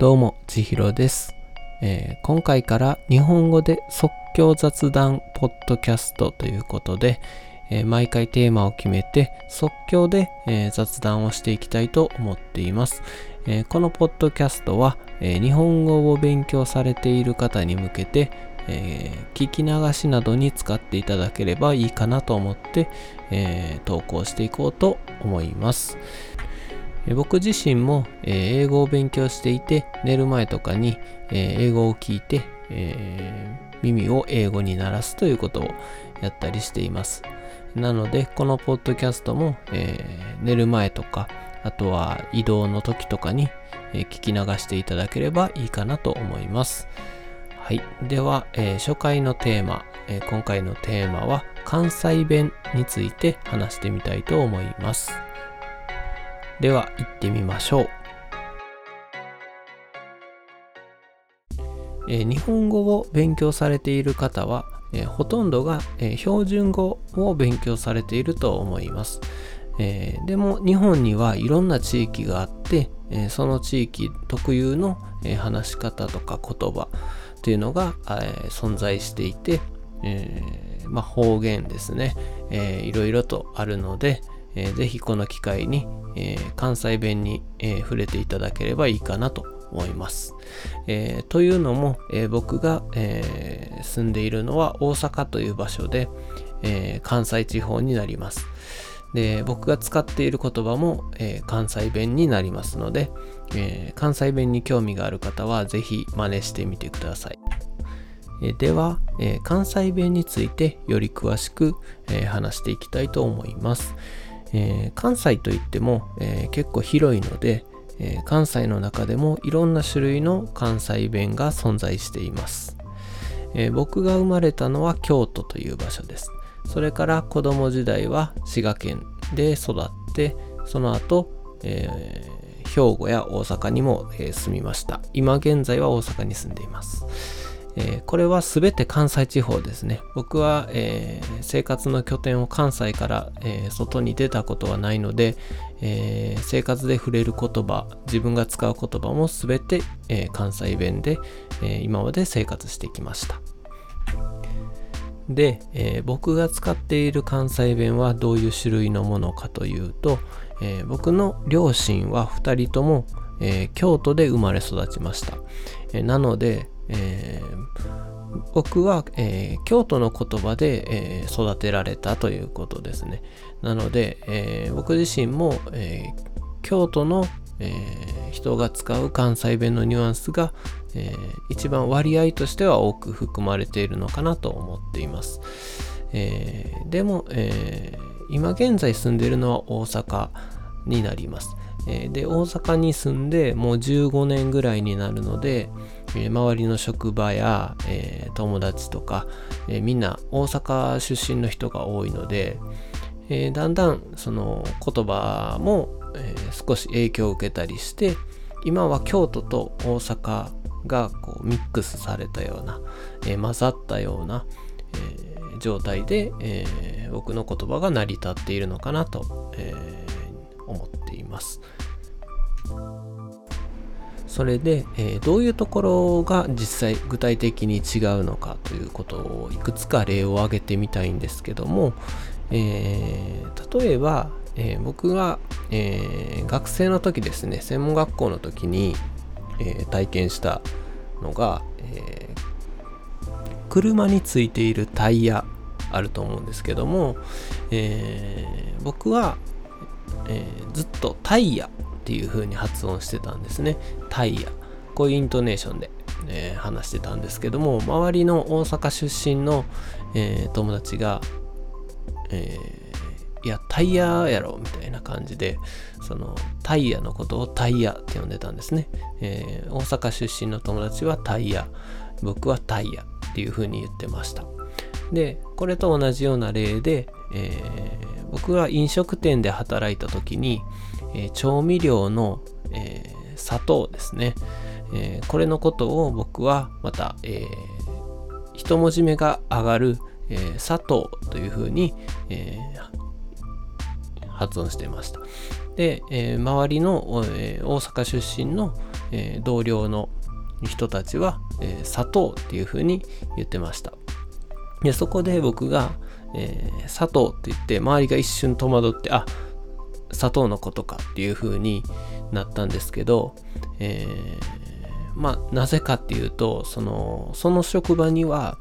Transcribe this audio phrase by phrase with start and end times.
[0.00, 1.34] どうも、ちひろです、
[1.82, 7.20] えー今回から日本語で即興雑談ポッドキャストということで、
[7.68, 13.02] えー毎回テーマを決めて即興で、えー雑談をしていきたいと思っています。
[13.48, 18.30] えーこのポッドキャストは、えー日本語を勉強されている方に向けて、
[18.68, 22.88] えー聞き流しなどに使っていただければいいかなと思って、
[23.32, 25.98] えー投稿していこうと思います。
[27.14, 30.98] 僕自身も、え英語を勉強していて寝る前とかに、
[31.30, 35.70] え英語を聞いて、えー耳を英語に鳴らすということを
[36.20, 37.22] やったりしています
[37.76, 40.04] なのでこのポッドキャストも、え
[40.42, 41.28] 寝る前とか
[41.62, 43.48] あとは移動の時とかに、
[43.92, 46.88] え聞き流していただければいいかなと思います
[47.60, 47.82] はい。
[48.02, 55.27] では、えー初回のテーマ、えー今回のテーマは関西弁について話してみたいと思います。
[56.60, 57.88] では、行ってみましょう。
[62.10, 69.20] えー日本語を勉強されている方は、えーほとんどが、えー標準語を勉強されていると思います。
[69.78, 76.88] えーでも日本にはいろんな地域があって、えーその地域特有の、えー話し方とか言葉
[77.38, 79.60] っていうのが、えー存在していて、
[80.02, 82.16] えーまあ、方言ですね、
[82.50, 84.22] えーいろいろとあるので、
[84.54, 90.34] えーぜひこの機会に、えー関西弁に、えー触れていただければいいかなと思います。
[90.86, 96.08] えーというのも、えー僕が、えー住んでいるのは大阪という場所で、
[96.62, 98.46] えー関西地方になります。
[99.14, 103.10] で僕が使っている言葉も、えー関西弁になりますので、
[103.54, 107.38] えー関西弁に興味がある方はぜひ真似してみてください。
[108.42, 111.74] えーでは、えー関西弁についてより詳しく、
[112.08, 113.94] えー話していきたいと思います。
[114.52, 117.64] えー関西といっても、えー結構広いので、
[117.98, 122.76] えー関西の中でもいろんな種類の関西弁が存在しています。
[123.54, 126.30] え僕が生まれたのは京都という場所です。
[126.66, 129.02] それから子供時代は滋賀県
[129.34, 130.36] で育って、
[130.66, 131.32] その後、
[131.62, 131.88] え
[132.66, 135.00] 兵庫や大阪にも、え住みました。
[135.14, 137.47] 今現在は大阪に住んでいます。
[137.78, 140.00] えーこれは全て関西地方ですね。
[140.14, 145.36] 僕は、えー生活の拠点を関西から、えー外に出たことはないので、
[145.80, 151.18] え生活で触れる言葉、自分が使う言葉も全て、え関西弁で、
[151.62, 153.40] え今まで生活してきました。
[155.28, 160.18] で、え僕が使っている関西弁はどういう種類のものかというと、
[160.60, 163.06] え僕の両親は2人とも、
[163.40, 165.38] え京都で生まれ育ちました。
[165.92, 167.58] えなので、えー
[168.52, 173.22] 僕は、えー京都の言葉で、えー育てられたということですね。
[173.62, 176.06] なので、え僕自身も、え
[176.62, 177.26] 京都の、
[177.58, 177.72] え
[178.30, 180.52] 人が使う関西弁のニュアンスが、
[180.94, 181.14] え
[181.50, 185.40] 一番割合としては多く含まれているのかなと思っています。
[186.12, 187.98] えでも、え
[188.30, 190.28] 今現在住んでいるのは大阪
[190.86, 191.56] になります。
[191.86, 195.70] えで大阪に住んでもう15年ぐらいになるので、
[196.16, 199.26] え周りの職場や、え友達とか、
[199.68, 202.58] えみんな大阪出身の人が多いので、
[203.28, 208.16] えだんだんその言葉も、え少し影響を受けたりして
[208.64, 210.50] 今は京都と大阪
[210.86, 212.80] がこうミックスされたような、
[213.26, 214.46] え混ざったような、
[214.94, 219.74] え状態で、え僕の言葉が成り立っているのかなと、え
[220.66, 221.60] 思っています。
[224.28, 231.94] それで、えどういうところが実際具体的に違うのかということをいくつか例を挙げてみたいんですけども、
[232.50, 235.38] えー例えば、えー僕が、
[235.70, 238.94] えー学生の時ですね専門学校の時に、
[239.60, 240.60] え体験した
[241.22, 242.28] のが、え
[243.70, 245.44] 車についているタイヤ
[245.90, 247.16] あると思うんですけども、
[247.70, 249.36] え僕は、
[250.28, 251.70] えずっとタイヤ
[252.08, 253.76] っていう風に発音してたんですね。
[254.08, 254.48] タイヤ。
[254.94, 255.90] こういうイントネーションで、
[256.26, 259.66] えー話してたんですけども周りの大阪出身の、
[260.14, 261.20] えー友達が、
[262.30, 265.58] えーいやタイヤやろみたいな感じで
[266.02, 266.34] その
[266.64, 268.88] タイヤのことをタイヤって呼んでたんですね、
[269.20, 271.68] え大阪出身の友達はタイヤ。
[272.22, 274.44] 僕はタイヤっていう風に言ってました。
[275.12, 277.98] でこれと同じような例で、え
[278.30, 280.60] 僕が飲食店で働いた時に、
[281.14, 284.34] えー調味料の、えー砂糖ですね、
[284.92, 287.78] えーこれのことを僕はまた、えー
[288.54, 291.94] 一文字目が上がる、え砂糖というふうに、
[292.28, 292.58] え
[294.28, 295.20] 発音していました。
[295.76, 298.74] で、え周りの、え大阪出身の、
[299.12, 300.08] え、同僚の
[300.64, 303.04] 人たちは、え、砂糖っていう風に
[303.36, 303.92] 言ってました
[304.82, 305.92] でそこで僕が、
[306.34, 309.24] え、砂糖って言って周りが一瞬戸惑ってあっ
[310.12, 311.82] 砂糖のことかっていう風に
[312.32, 313.34] なったんですけど、
[313.78, 314.38] えー、
[315.14, 318.58] まあなぜかっていうとそのその職場には、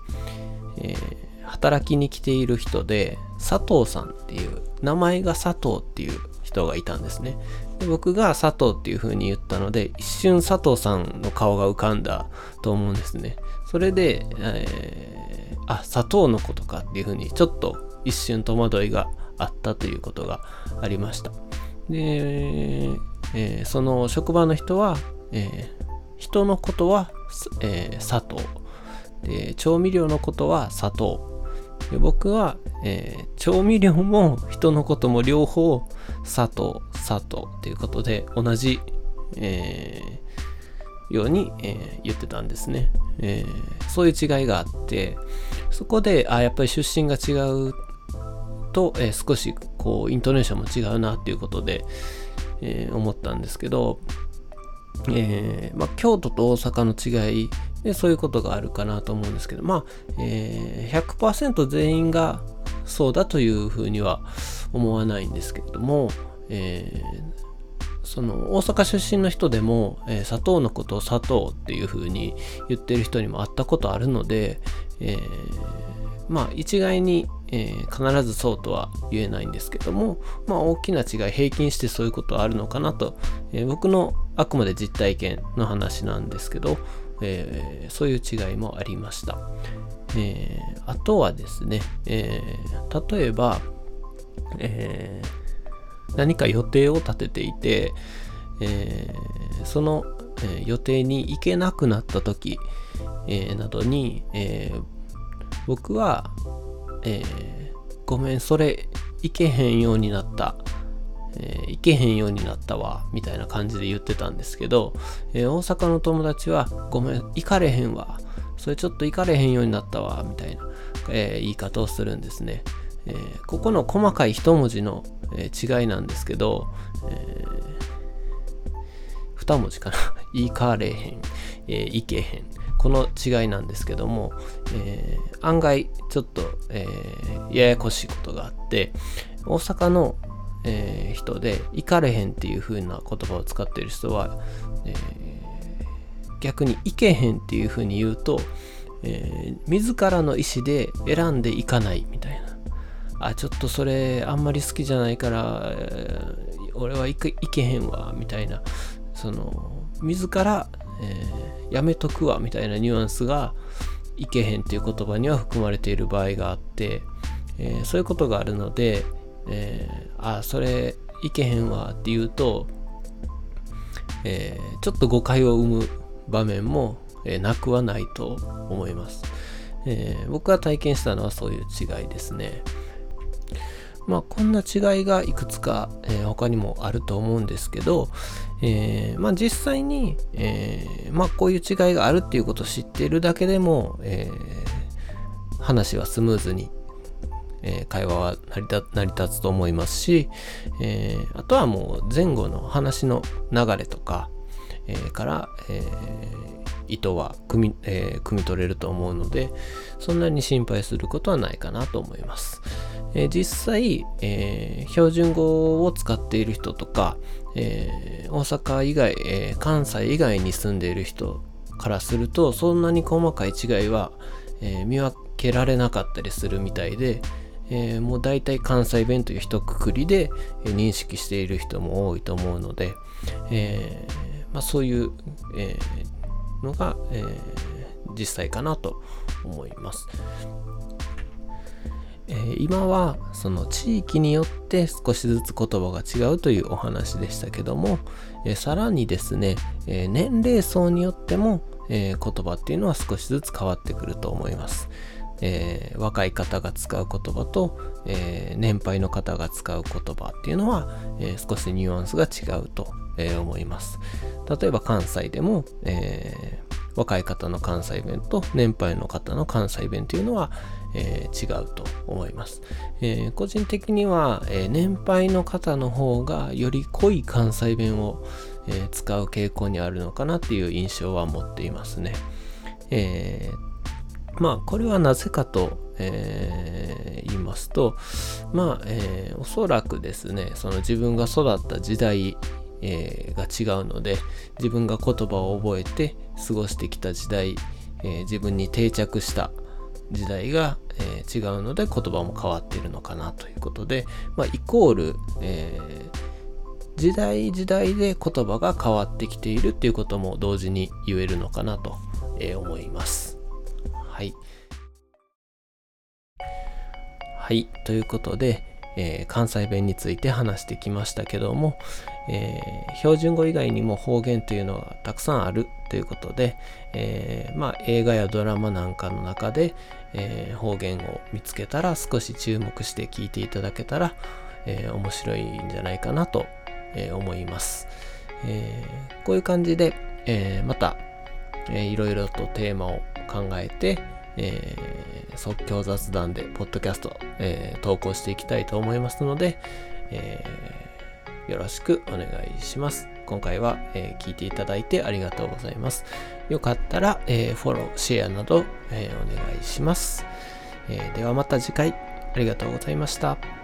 [0.78, 7.38] えー、働きに来ている人で佐藤さんっていう名前が佐藤っていう人がいたんですね。
[7.80, 12.28] で僕が佐藤っていう風に言ったので一瞬佐藤さんの顔が浮かんだ
[12.64, 13.38] と思うんですね。
[13.66, 20.42] それで、えー、あ佐藤のことかっていう風にちょっと一瞬戸惑いがあったということが
[20.82, 21.32] ありました。
[21.90, 22.98] で、
[23.34, 24.98] えー、その職場の人は、
[25.32, 25.86] えー、
[26.18, 27.12] 人のことは、
[27.62, 28.40] えー、砂糖。
[29.24, 31.46] で調味料のことは砂糖。
[31.92, 35.88] で僕は、えー、調味料も人のことも両方
[36.24, 38.80] 砂糖砂糖っていうことで同じ、
[39.38, 45.18] えー、ように、えー、言ってたんですね、えー、そういう違いがあって
[45.70, 47.74] そこであやっぱり出身が違う
[48.78, 51.84] と、え少しこうイントネーションも違うなっていうことで、
[52.62, 54.00] え思ったんですけど、
[55.12, 57.50] えまあ、京都と大阪の違い
[57.82, 59.84] でそういうことがあるかなと思うんですけどまあ、
[60.20, 62.42] えー、100%全員が
[62.86, 64.22] そうだというふうには
[64.74, 66.10] 思わないんですけれども、
[66.50, 67.02] え、
[68.04, 72.36] その大阪出身の人でも、え、砂糖のことを砂糖っていうふうに
[72.70, 74.60] 言ってる人にも会ったことあるので、
[75.00, 75.18] え、
[76.30, 83.18] まあ一概に、えー、必ずそうとは言えないんですけども、まあ大きな違い、平均してそういうことはあるのかなと、
[83.54, 86.78] えー、僕のあくまで実体験の話なんですけど、
[87.22, 89.40] えー、そういう違いもありました。
[90.16, 92.42] え、あとはですね、え、
[93.10, 93.60] 例えば、
[94.60, 95.22] え
[96.16, 97.92] 何か予定を立てていて、
[98.62, 99.14] え
[99.66, 100.04] その、
[100.44, 102.58] え予定に行けなくなった時、
[103.28, 104.72] えなどに、え
[105.68, 106.32] 僕は、
[107.08, 107.72] え
[108.06, 108.88] ごめん、それ
[109.22, 110.56] 行けへんようになった。
[111.40, 114.94] えー、行けへんようになったわ、みたいな感じで言ってたんですけど、
[115.34, 118.20] えー、大阪の友達は、ごめん、行かれへんわ。
[118.58, 120.68] それちょっと行かれへんようになったわ、みたいな、
[121.10, 122.64] えー、言い方をするんですね。
[123.08, 123.14] え
[123.46, 125.04] ここの細かい一文字の、
[125.38, 126.68] え違いなんですけど、
[127.10, 127.46] え
[129.36, 129.96] 二文字かな。
[130.34, 131.22] 行かれへん、
[131.68, 132.46] え行けへん。
[132.88, 134.32] この違いなんですけども、
[134.74, 136.88] え案外ちょっと、え
[137.52, 138.94] ややこしいことがあって、
[139.46, 140.16] 大阪の
[140.64, 144.42] えー、人で行かれへんっていう風な言葉を使ってる人は、
[144.86, 144.94] え、
[146.42, 148.40] 逆に行けへんっていう風に言うと、
[149.04, 152.48] え、自らの意思で選んでいかないみたいな。
[153.20, 158.62] あちょっとそれあんまり好きじゃないから、えー、俺は行けへんわみたいな。
[159.18, 160.70] その自ら、
[161.02, 163.54] えー、やめとくわみたいなニュアンスが
[164.16, 167.02] いけへんっていう言葉には含まれている場合があって、
[167.58, 169.04] えー、そういうことがあるので、
[169.50, 172.68] えー、あ、それいけへんわって言うと、
[174.24, 175.90] えー、ちょっと誤解を生む
[176.28, 178.36] 場面も、え、なくはないと
[178.70, 179.24] 思います、
[179.88, 182.64] え、僕が体験したのはそういう違いですね。
[184.08, 188.08] まあこんな違いがいくつか、えー、他にもあると思うんですけど、
[188.62, 196.70] えー、まあ実際に、えー、まあこういう違いがあるっていうことを知っているだけでも、えー、話はスムーズに
[197.68, 200.30] え、会話は成り成り立つと思いますし、
[200.82, 204.30] え、あとはもう前後の話の流れとか、
[204.88, 205.84] え、から、え
[206.90, 209.50] 意図は汲み,、え汲み取れると思うので
[210.00, 212.62] そんなに心配することはないかなと思います。
[213.30, 217.18] 実際、え標準語を使っている人とか、
[217.58, 221.44] え大阪以外、え関西以外に住んでいる人
[221.78, 224.12] からするとそんなに細かい違いは、
[224.62, 227.22] え見分けられなかったりするみたいで、
[227.70, 230.30] えー、もう大体関西弁という一括りで、
[230.64, 232.94] 認識している人も多いと思うので、
[233.52, 235.12] えー、まあ、そういう、
[235.58, 235.78] え
[236.64, 237.24] のが、え
[238.18, 239.02] 実際かなと
[239.44, 240.08] 思います。
[242.28, 248.00] え今はその地域によって少しずつ言葉が違うというお話でしたけども、
[248.46, 249.56] えさらにですね、
[249.88, 254.90] え年齢層によっても、え言葉っていうのは少しずつ変わってくると思います。
[255.40, 264.00] え、若い方が使う言葉と、え、年配の方が使う言葉っていうのは、え、少しニュアンスが違うと、え思います。
[264.60, 266.62] 例えば関西でも、え
[266.98, 270.52] 若い方の関西弁と年配の方の関西弁というのは、
[270.94, 272.62] え違うと思います。
[273.02, 278.24] え個人的には、え年配の方の方がより濃い関西弁を、
[278.68, 282.14] え、使う傾向にあるのかなっていう印象は持っていますね。
[282.90, 283.52] え、
[284.40, 287.96] まあこれはなぜかと、えー、言いますと
[288.54, 292.38] まあ、えー、おそらくですねその自分が育った時代、
[292.82, 294.18] えが違うので
[294.60, 296.16] 自分が言葉を覚えて
[296.48, 297.56] 過ごしてきた時代、
[298.04, 299.52] え自分に定着した
[300.12, 304.06] 時代が、え違うので言葉も変わっているのかなということで、
[304.36, 305.80] まあ、イコール、え
[306.96, 311.96] 時代時代で言葉が変わってきているっていうことも同時に言えるのかなと、
[312.40, 313.38] え思います。
[313.94, 314.34] はい。
[317.40, 317.70] はい。
[317.86, 318.67] ということで、
[318.98, 321.78] えー、関西弁について話してきましたけども、
[322.30, 326.58] えー、標準語以外にも方言というのはたくさんあるということで、
[326.94, 329.74] えー、まあ、映画やドラマなんかの中で、
[330.14, 334.16] え方言を見つけたら少し注目して聞いていただけたら、
[334.66, 336.46] え面白いんじゃないかなと、
[336.96, 337.88] え思います、
[338.46, 338.84] え
[339.24, 339.94] こういう感じで、
[340.26, 340.98] えまた、
[341.70, 344.00] えー、いろいろとテーマを考えて、
[344.38, 349.60] えー、即興雑談で、ポッドキャスト、えー、投稿していきたいと思いますので、
[350.12, 352.28] えー、よろしくお願
[352.58, 353.08] いします。
[353.26, 356.06] 今回は、えー、聞いていただいてありがとうございます。
[356.50, 360.26] よかったら、えー、フォロー、シェアなど、えー、お願いします、
[360.90, 361.14] えー。
[361.14, 363.57] ではまた次回、ありがとうございました。